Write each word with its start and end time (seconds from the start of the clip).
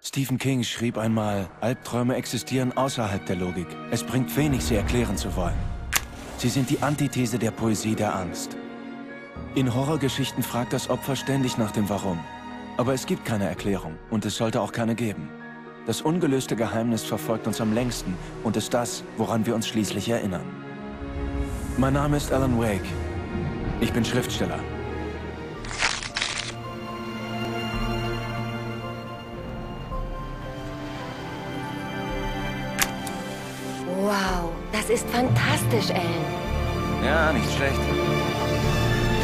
Stephen 0.00 0.38
King 0.38 0.62
schrieb 0.62 0.96
einmal, 0.96 1.50
Albträume 1.60 2.14
existieren 2.14 2.74
außerhalb 2.74 3.26
der 3.26 3.36
Logik. 3.36 3.66
Es 3.90 4.02
bringt 4.02 4.34
wenig, 4.36 4.64
sie 4.64 4.76
erklären 4.76 5.18
zu 5.18 5.36
wollen. 5.36 5.58
Sie 6.38 6.48
sind 6.48 6.70
die 6.70 6.80
Antithese 6.80 7.38
der 7.38 7.50
Poesie 7.50 7.94
der 7.94 8.14
Angst. 8.14 8.56
In 9.54 9.74
Horrorgeschichten 9.74 10.42
fragt 10.42 10.72
das 10.72 10.88
Opfer 10.88 11.14
ständig 11.14 11.58
nach 11.58 11.72
dem 11.72 11.88
Warum. 11.90 12.18
Aber 12.78 12.94
es 12.94 13.04
gibt 13.04 13.26
keine 13.26 13.46
Erklärung 13.46 13.98
und 14.10 14.24
es 14.24 14.36
sollte 14.36 14.62
auch 14.62 14.72
keine 14.72 14.94
geben. 14.94 15.28
Das 15.86 16.00
ungelöste 16.00 16.56
Geheimnis 16.56 17.04
verfolgt 17.04 17.46
uns 17.46 17.60
am 17.60 17.74
längsten 17.74 18.16
und 18.42 18.56
ist 18.56 18.72
das, 18.72 19.04
woran 19.18 19.44
wir 19.44 19.54
uns 19.54 19.68
schließlich 19.68 20.08
erinnern. 20.08 20.46
Mein 21.76 21.92
Name 21.92 22.16
ist 22.16 22.32
Alan 22.32 22.58
Wake. 22.58 22.86
Ich 23.80 23.92
bin 23.92 24.04
Schriftsteller. 24.04 24.58
Wow, 34.00 34.52
das 34.72 34.90
ist 34.90 35.08
fantastisch, 35.10 35.90
Ellen. 35.90 37.04
Ja, 37.04 37.32
nicht 37.32 37.50
schlecht. 37.52 37.80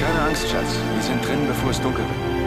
Keine 0.01 0.29
Angst, 0.29 0.49
Schatz. 0.49 0.79
Wir 0.95 1.03
sind 1.03 1.27
drin, 1.27 1.47
bevor 1.47 1.71
es 1.71 1.81
dunkel 1.81 2.05
wird. 2.05 2.40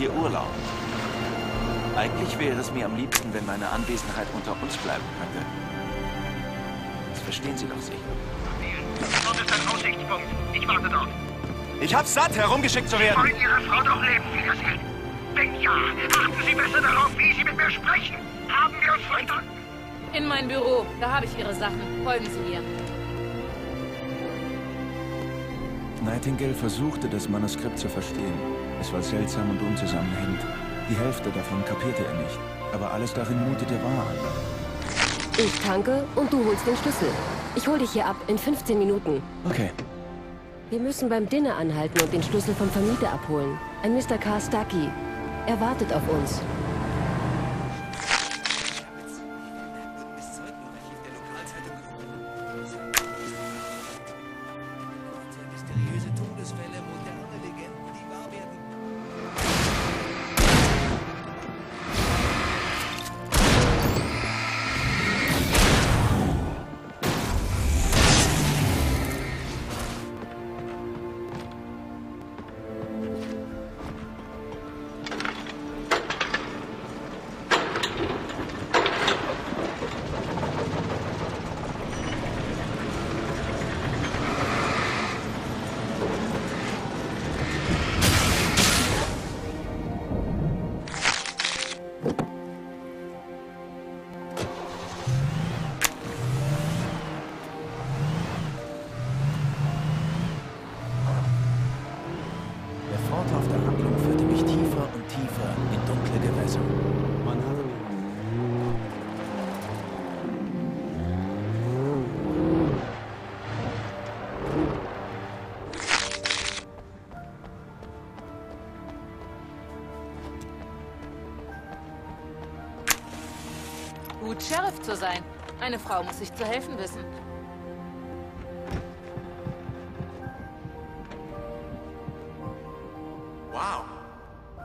Hier 0.00 0.14
Urlaub. 0.14 0.48
Eigentlich 1.94 2.38
wäre 2.38 2.58
es 2.58 2.72
mir 2.72 2.86
am 2.86 2.96
liebsten, 2.96 3.34
wenn 3.34 3.44
meine 3.44 3.68
Anwesenheit 3.68 4.26
unter 4.32 4.52
uns 4.62 4.74
bleiben 4.78 5.04
könnte. 5.18 5.46
Das 7.10 7.20
verstehen 7.20 7.56
Sie 7.58 7.66
doch 7.66 7.80
sicher. 7.80 7.98
Dort 9.24 9.40
ist 9.40 9.52
ein 9.52 9.68
Aussichtspunkt. 9.68 10.26
Ich 10.54 10.66
warte 10.66 10.88
dort. 10.88 11.08
Ich 11.82 11.94
hab's 11.94 12.14
satt, 12.14 12.34
herumgeschickt 12.34 12.88
zu 12.88 12.98
werden. 12.98 13.22
Wollen 13.22 13.40
Ihre 13.40 13.60
Frau 13.68 13.82
doch 13.82 14.02
leben, 14.02 14.24
Wiedersehen? 14.32 14.80
Wenn 15.34 15.60
ja, 15.60 15.70
achten 15.70 16.46
Sie 16.46 16.54
besser 16.54 16.80
darauf, 16.80 17.10
wie 17.18 17.34
Sie 17.34 17.44
mit 17.44 17.56
mir 17.56 17.70
sprechen. 17.70 18.16
Haben 18.48 18.74
wir 18.80 18.94
uns 18.94 19.02
verstanden? 19.02 19.50
In 20.14 20.26
mein 20.26 20.48
Büro, 20.48 20.86
da 20.98 21.16
habe 21.16 21.26
ich 21.26 21.38
Ihre 21.38 21.54
Sachen. 21.54 21.80
Folgen 22.04 22.24
Sie 22.24 22.40
mir. 22.50 22.62
Nightingale 26.02 26.54
versuchte, 26.54 27.06
das 27.06 27.28
Manuskript 27.28 27.78
zu 27.78 27.88
verstehen. 27.90 28.59
Es 28.80 28.92
war 28.92 29.02
seltsam 29.02 29.50
und 29.50 29.60
unzusammenhängend. 29.60 30.40
Die 30.88 30.96
Hälfte 30.96 31.30
davon 31.30 31.62
kapierte 31.64 32.04
er 32.04 32.14
nicht. 32.14 32.38
Aber 32.72 32.90
alles 32.92 33.12
darin 33.12 33.38
mutete 33.48 33.74
wahr 33.82 34.06
an. 34.08 34.16
Ich 35.36 35.60
tanke 35.60 36.04
und 36.16 36.32
du 36.32 36.44
holst 36.44 36.66
den 36.66 36.76
Schlüssel. 36.76 37.08
Ich 37.56 37.68
hol 37.68 37.78
dich 37.78 37.90
hier 37.90 38.06
ab 38.06 38.16
in 38.26 38.38
15 38.38 38.78
Minuten. 38.78 39.22
Okay. 39.44 39.70
Wir 40.70 40.80
müssen 40.80 41.08
beim 41.08 41.28
Dinner 41.28 41.56
anhalten 41.56 42.00
und 42.00 42.12
den 42.12 42.22
Schlüssel 42.22 42.54
vom 42.54 42.70
Vermieter 42.70 43.12
abholen. 43.12 43.58
Ein 43.82 43.94
Mr. 43.94 44.18
Karstaki. 44.18 44.88
Er 45.46 45.60
wartet 45.60 45.92
auf 45.92 46.08
uns. 46.08 46.40
Sheriff 124.70 124.82
zu 124.82 124.96
sein. 124.96 125.22
Eine 125.60 125.78
Frau 125.78 126.02
muss 126.02 126.18
sich 126.18 126.32
zu 126.34 126.44
helfen 126.44 126.78
wissen. 126.78 127.04
Wow. 133.52 133.84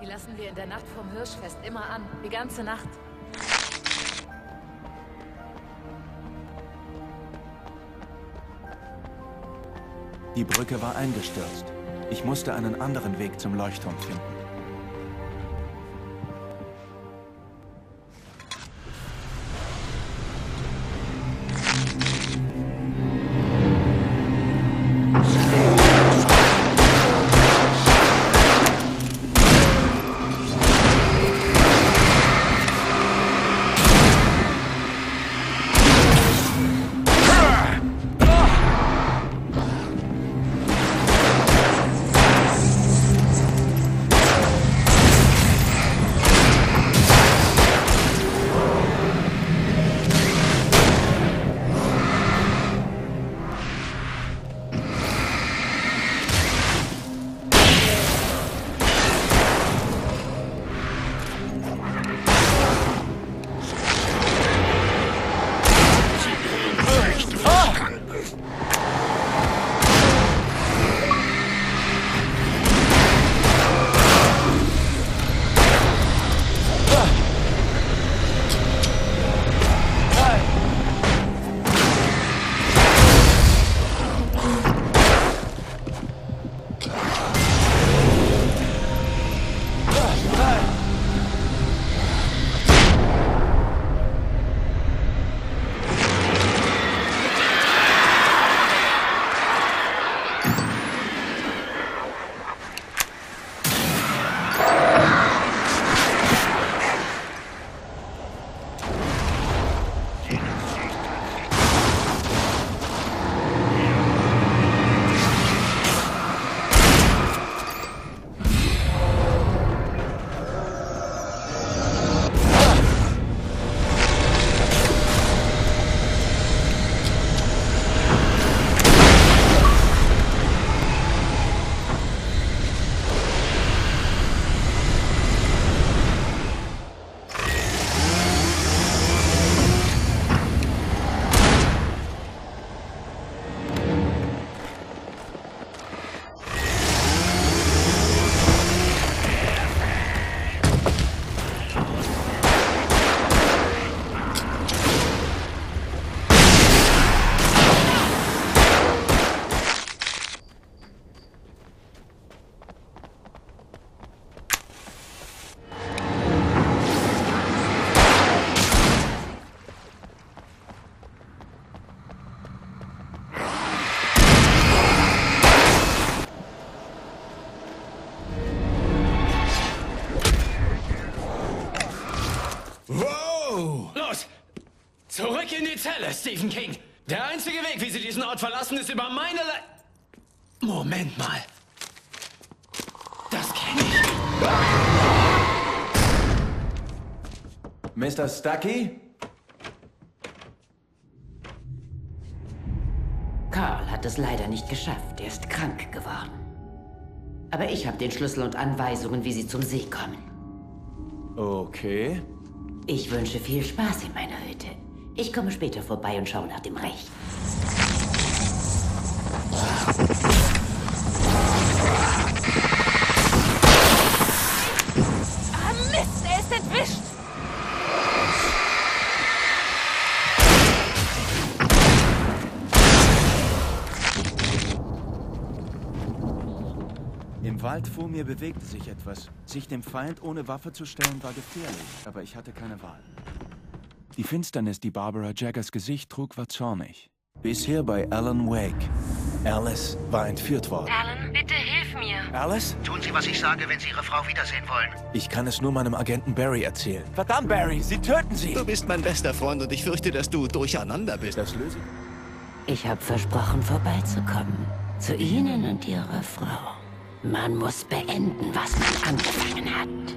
Die 0.01 0.05
lassen 0.05 0.37
wir 0.37 0.49
in 0.49 0.55
der 0.55 0.67
Nacht 0.67 0.85
vom 0.95 1.09
Hirschfest 1.11 1.57
immer 1.65 1.89
an. 1.89 2.03
Die 2.23 2.29
ganze 2.29 2.63
Nacht. 2.63 2.87
Die 10.35 10.43
Brücke 10.43 10.81
war 10.81 10.95
eingestürzt. 10.95 11.65
Ich 12.11 12.23
musste 12.23 12.53
einen 12.53 12.79
anderen 12.81 13.17
Weg 13.17 13.39
zum 13.39 13.55
Leuchtturm 13.55 13.97
finden. 13.99 14.44
Stephen 186.25 186.49
King. 186.49 186.75
Der 187.07 187.23
einzige 187.27 187.57
Weg, 187.57 187.79
wie 187.79 187.91
Sie 187.91 187.99
diesen 187.99 188.23
Ort 188.23 188.39
verlassen, 188.39 188.79
ist 188.79 188.89
über 188.89 189.07
meine 189.11 189.37
Le 190.59 190.67
Moment 190.67 191.15
mal. 191.19 191.43
Das 193.29 193.53
kenne 193.53 193.81
ich. 193.81 194.01
Mr. 197.93 198.27
Stucky? 198.27 198.99
Karl 203.51 203.91
hat 203.91 204.03
es 204.03 204.17
leider 204.17 204.47
nicht 204.47 204.67
geschafft. 204.67 205.19
Er 205.19 205.27
ist 205.27 205.47
krank 205.47 205.91
geworden. 205.91 206.31
Aber 207.51 207.69
ich 207.69 207.85
habe 207.85 207.99
den 207.99 208.09
Schlüssel 208.09 208.41
und 208.41 208.55
Anweisungen, 208.55 209.23
wie 209.23 209.31
Sie 209.31 209.47
zum 209.47 209.61
See 209.61 209.85
kommen. 209.91 210.17
Okay. 211.37 212.19
Ich 212.87 213.11
wünsche 213.11 213.39
viel 213.39 213.63
Spaß 213.63 214.05
in 214.05 214.13
meiner 214.15 214.39
Hütte. 214.47 214.84
Ich 215.17 215.31
komme 215.31 215.49
später 215.49 215.81
vorbei 215.81 216.17
und 216.17 216.27
schaue 216.27 216.47
nach 216.47 216.59
dem 216.59 216.75
Recht. 216.75 217.07
Ah, 225.53 225.71
Mist, 225.89 226.25
er 226.25 226.39
ist 226.39 226.51
entwischt! 226.51 227.01
Im 237.41 237.61
Wald 237.61 237.87
vor 237.87 238.09
mir 238.09 238.25
bewegte 238.25 238.65
sich 238.65 238.89
etwas. 238.89 239.29
Sich 239.45 239.69
dem 239.69 239.81
Feind 239.81 240.21
ohne 240.21 240.45
Waffe 240.49 240.73
zu 240.73 240.85
stellen 240.85 241.23
war 241.23 241.31
gefährlich, 241.31 241.75
aber 242.03 242.21
ich 242.21 242.35
hatte 242.35 242.51
keine 242.51 242.81
Wahl. 242.83 242.99
Die 244.17 244.23
Finsternis, 244.23 244.79
die 244.79 244.91
Barbara 244.91 245.31
Jaggers 245.35 245.71
Gesicht 245.71 246.09
trug, 246.09 246.37
war 246.37 246.47
zornig. 246.47 247.09
Bisher 247.41 247.83
bei 247.83 248.09
Alan 248.11 248.47
Wake. 248.49 248.89
Alice 249.43 249.97
war 250.09 250.27
entführt 250.29 250.71
worden. 250.71 250.89
Alan, 250.89 251.33
bitte 251.33 251.53
hilf 251.53 251.93
mir. 251.95 252.33
Alice? 252.33 252.77
Tun 252.85 253.01
Sie, 253.01 253.13
was 253.13 253.27
ich 253.27 253.37
sage, 253.37 253.67
wenn 253.67 253.77
Sie 253.77 253.89
Ihre 253.89 254.03
Frau 254.03 254.25
wiedersehen 254.25 254.63
wollen. 254.69 254.89
Ich 255.13 255.27
kann 255.27 255.45
es 255.47 255.61
nur 255.61 255.73
meinem 255.73 255.93
Agenten 255.93 256.33
Barry 256.33 256.63
erzählen. 256.63 257.03
Verdammt, 257.13 257.49
Barry, 257.49 257.81
Sie 257.81 257.97
töten 257.97 258.35
sie! 258.35 258.53
Du 258.53 258.65
bist 258.65 258.87
mein 258.87 259.01
bester 259.01 259.33
Freund 259.33 259.61
und 259.61 259.71
ich 259.71 259.83
fürchte, 259.83 260.11
dass 260.11 260.29
du 260.29 260.47
durcheinander 260.47 261.17
bist. 261.17 261.37
Das 261.37 261.53
löse 261.53 261.77
Ich 262.67 262.87
habe 262.87 263.01
versprochen, 263.01 263.61
vorbeizukommen. 263.61 264.65
Zu 264.97 265.15
Ihnen 265.15 265.65
und 265.65 265.85
Ihrer 265.87 266.23
Frau. 266.23 266.71
Man 267.21 267.57
muss 267.57 267.83
beenden, 267.83 268.53
was 268.53 268.71
man 268.79 269.09
angefangen 269.09 269.75
hat. 269.75 270.15